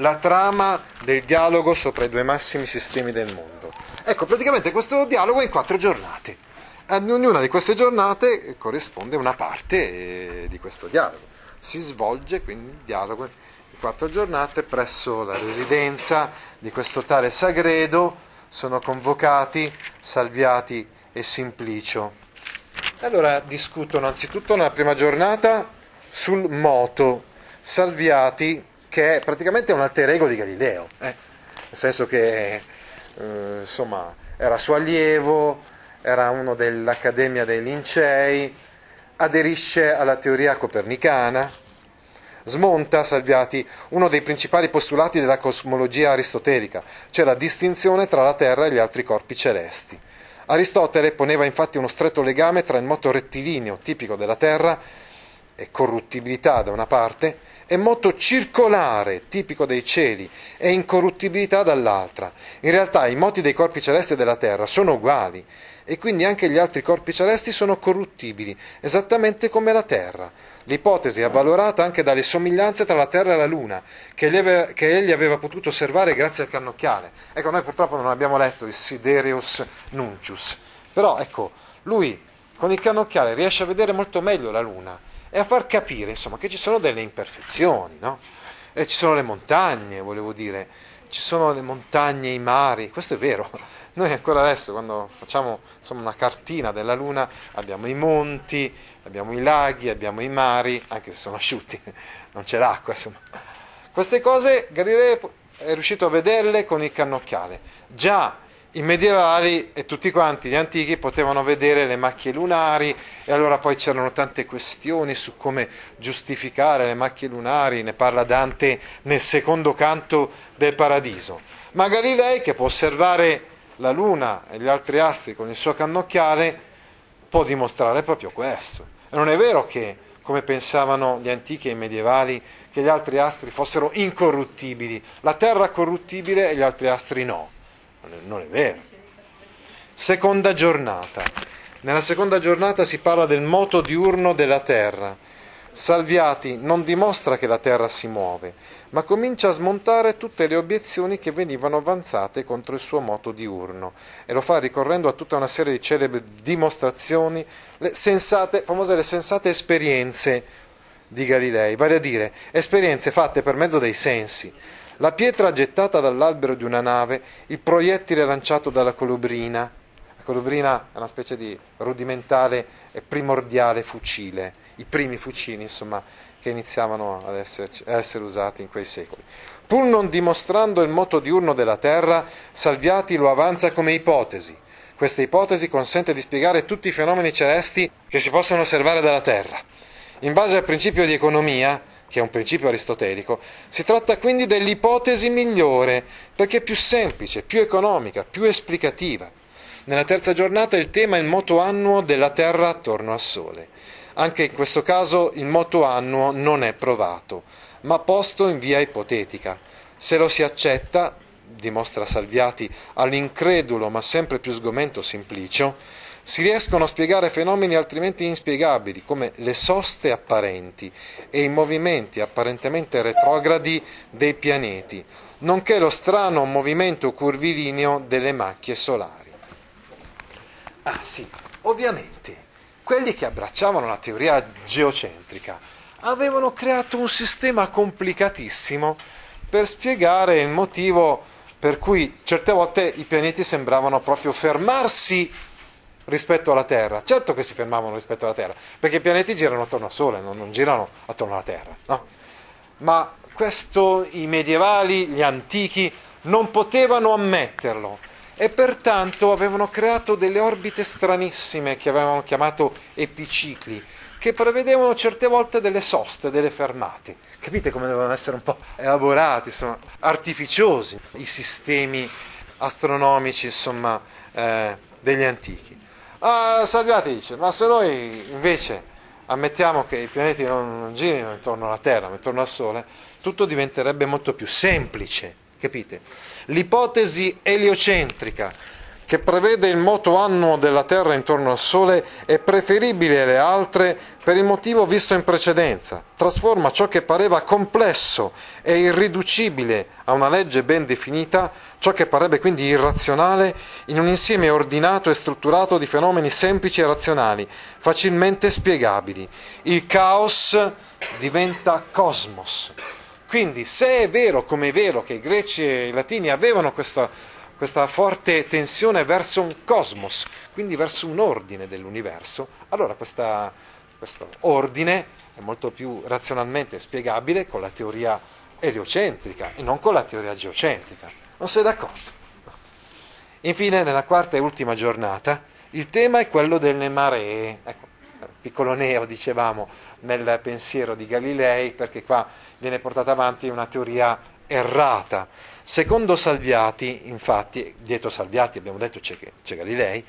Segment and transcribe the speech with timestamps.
[0.00, 3.72] la trama del dialogo sopra i due massimi sistemi del mondo.
[4.04, 6.36] Ecco, praticamente questo dialogo è in quattro giornate.
[6.86, 11.28] Ad ognuna di queste giornate corrisponde una parte eh, di questo dialogo.
[11.58, 18.16] Si svolge quindi il dialogo in quattro giornate presso la residenza di questo tale Sagredo.
[18.48, 22.14] Sono convocati Salviati e Simplicio.
[23.00, 25.68] Allora discutono anzitutto nella prima giornata
[26.08, 27.24] sul moto
[27.60, 31.04] Salviati, che è praticamente un alter ego di Galileo, eh?
[31.04, 31.14] nel
[31.70, 35.62] senso che eh, insomma, era suo allievo,
[36.02, 38.52] era uno dell'Accademia dei Lincei,
[39.16, 41.48] aderisce alla teoria copernicana,
[42.44, 48.66] smonta Salviati uno dei principali postulati della cosmologia aristotelica, cioè la distinzione tra la Terra
[48.66, 49.98] e gli altri corpi celesti.
[50.46, 54.76] Aristotele poneva infatti uno stretto legame tra il moto rettilineo tipico della Terra
[55.60, 62.32] e corruttibilità da una parte e moto circolare tipico dei cieli e incorruttibilità dall'altra.
[62.60, 65.44] In realtà i moti dei corpi celesti della Terra sono uguali
[65.84, 70.32] e quindi anche gli altri corpi celesti sono corruttibili, esattamente come la Terra.
[70.64, 73.82] L'ipotesi è avvalorata anche dalle somiglianze tra la Terra e la Luna,
[74.14, 77.12] che aveva, che egli aveva potuto osservare grazie al cannocchiale.
[77.34, 80.58] Ecco, noi purtroppo non abbiamo letto il Sidereus Nuncius,
[80.92, 82.20] però ecco, lui
[82.56, 86.36] con il cannocchiale riesce a vedere molto meglio la Luna e a far capire, insomma,
[86.36, 88.18] che ci sono delle imperfezioni, no?
[88.72, 90.68] E ci sono le montagne, volevo dire,
[91.08, 93.48] ci sono le montagne, i mari, questo è vero
[93.94, 98.72] noi ancora adesso, quando facciamo insomma, una cartina della Luna, abbiamo i monti,
[99.04, 101.80] abbiamo i laghi, abbiamo i mari, anche se sono asciutti,
[102.32, 102.92] non c'è l'acqua.
[102.94, 103.18] Insomma.
[103.92, 107.60] Queste cose Galileo è riuscito a vederle con il cannocchiale.
[107.88, 108.36] Già
[108.74, 113.74] i medievali e tutti quanti gli antichi potevano vedere le macchie lunari e allora poi
[113.74, 120.30] c'erano tante questioni su come giustificare le macchie lunari, ne parla Dante nel secondo canto
[120.54, 121.40] del Paradiso.
[121.72, 123.42] Ma Galilei che può osservare
[123.76, 126.68] la Luna e gli altri astri con il suo cannocchiale
[127.28, 128.86] può dimostrare proprio questo.
[129.08, 132.40] E non è vero che, come pensavano gli antichi e i medievali,
[132.70, 137.58] che gli altri astri fossero incorruttibili, la Terra corruttibile e gli altri astri no.
[138.02, 138.80] Non è, non è vero.
[139.94, 141.22] Seconda giornata.
[141.82, 145.16] Nella seconda giornata si parla del moto diurno della Terra.
[145.72, 148.54] Salviati non dimostra che la Terra si muove,
[148.90, 153.92] ma comincia a smontare tutte le obiezioni che venivano avanzate contro il suo moto diurno
[154.26, 157.44] e lo fa ricorrendo a tutta una serie di celebri dimostrazioni,
[157.78, 160.44] le sensate, famose le sensate esperienze
[161.06, 164.52] di Galilei, vale a dire esperienze fatte per mezzo dei sensi.
[165.00, 170.98] La pietra gettata dall'albero di una nave, il proiettile lanciato dalla colubrina, la colubrina è
[170.98, 176.02] una specie di rudimentale e primordiale fucile, i primi fucili, insomma,
[176.38, 179.22] che iniziavano ad, esserci, ad essere usati in quei secoli.
[179.66, 184.54] Pur non dimostrando il moto diurno della Terra, Salviati lo avanza come ipotesi.
[184.96, 189.58] Questa ipotesi consente di spiegare tutti i fenomeni celesti che si possono osservare dalla Terra.
[190.20, 193.38] In base al principio di economia, che è un principio aristotelico,
[193.68, 196.04] si tratta quindi dell'ipotesi migliore,
[196.34, 199.30] perché più semplice, più economica, più esplicativa.
[199.84, 203.68] Nella terza giornata il tema è il moto annuo della Terra attorno al Sole.
[204.14, 207.44] Anche in questo caso il moto annuo non è provato,
[207.82, 209.58] ma posto in via ipotetica.
[209.96, 211.16] Se lo si accetta,
[211.46, 215.76] dimostra Salviati all'incredulo ma sempre più sgomento Simplicio,
[216.22, 220.90] si riescono a spiegare fenomeni altrimenti inspiegabili come le soste apparenti
[221.30, 225.04] e i movimenti apparentemente retrogradi dei pianeti,
[225.38, 229.32] nonché lo strano movimento curvilineo delle macchie solari.
[230.84, 231.28] Ah sì,
[231.62, 232.48] ovviamente
[232.82, 235.60] quelli che abbracciavano la teoria geocentrica
[236.00, 238.96] avevano creato un sistema complicatissimo
[239.48, 241.22] per spiegare il motivo
[241.58, 245.30] per cui certe volte i pianeti sembravano proprio fermarsi
[246.10, 247.02] rispetto alla Terra.
[247.02, 250.36] Certo che si fermavano rispetto alla Terra, perché i pianeti girano attorno al Sole, non,
[250.36, 251.74] non girano attorno alla Terra.
[251.86, 252.06] No?
[252.78, 255.90] Ma questo i medievali, gli antichi,
[256.22, 257.98] non potevano ammetterlo
[258.36, 263.82] e pertanto avevano creato delle orbite stranissime che avevano chiamato epicicli,
[264.18, 267.16] che prevedevano certe volte delle soste, delle fermate.
[267.38, 272.08] Capite come devono essere un po' elaborati, insomma, artificiosi i sistemi
[272.58, 274.00] astronomici, insomma,
[274.32, 275.79] eh, degli antichi.
[276.20, 278.82] Ah, Salviati dice, ma se noi invece
[279.26, 282.84] ammettiamo che i pianeti non, girino intorno alla Terra, ma intorno al Sole,
[283.20, 286.00] tutto diventerebbe molto più semplice capite?
[286.46, 288.52] L'ipotesi eliocentrica,
[289.10, 294.36] che prevede il moto annuo della Terra intorno al Sole, è preferibile alle altre per
[294.36, 296.00] il motivo visto in precedenza.
[296.16, 298.30] Trasforma ciò che pareva complesso
[298.62, 303.52] e irriducibile a una legge ben definita, ciò che parrebbe quindi irrazionale,
[303.86, 309.28] in un insieme ordinato e strutturato di fenomeni semplici e razionali, facilmente spiegabili.
[309.62, 310.56] Il caos
[311.18, 312.72] diventa cosmos.
[313.26, 317.10] Quindi se è vero, come è vero, che i greci e i latini avevano questa
[317.60, 320.24] questa forte tensione verso un cosmos,
[320.54, 323.52] quindi verso un ordine dell'universo, allora questa,
[323.98, 328.18] questo ordine è molto più razionalmente spiegabile con la teoria
[328.58, 331.10] eliocentrica e non con la teoria geocentrica.
[331.36, 332.10] Non sei d'accordo?
[333.42, 335.42] Infine, nella quarta e ultima giornata,
[335.72, 337.60] il tema è quello delle maree.
[337.62, 337.88] Ecco,
[338.40, 339.68] piccolo neo, dicevamo,
[340.00, 342.26] nel pensiero di Galilei, perché qua
[342.56, 345.28] viene portata avanti una teoria errata
[345.62, 350.04] Secondo Salviati, infatti, dietro Salviati abbiamo detto c'è, c'è Galilei,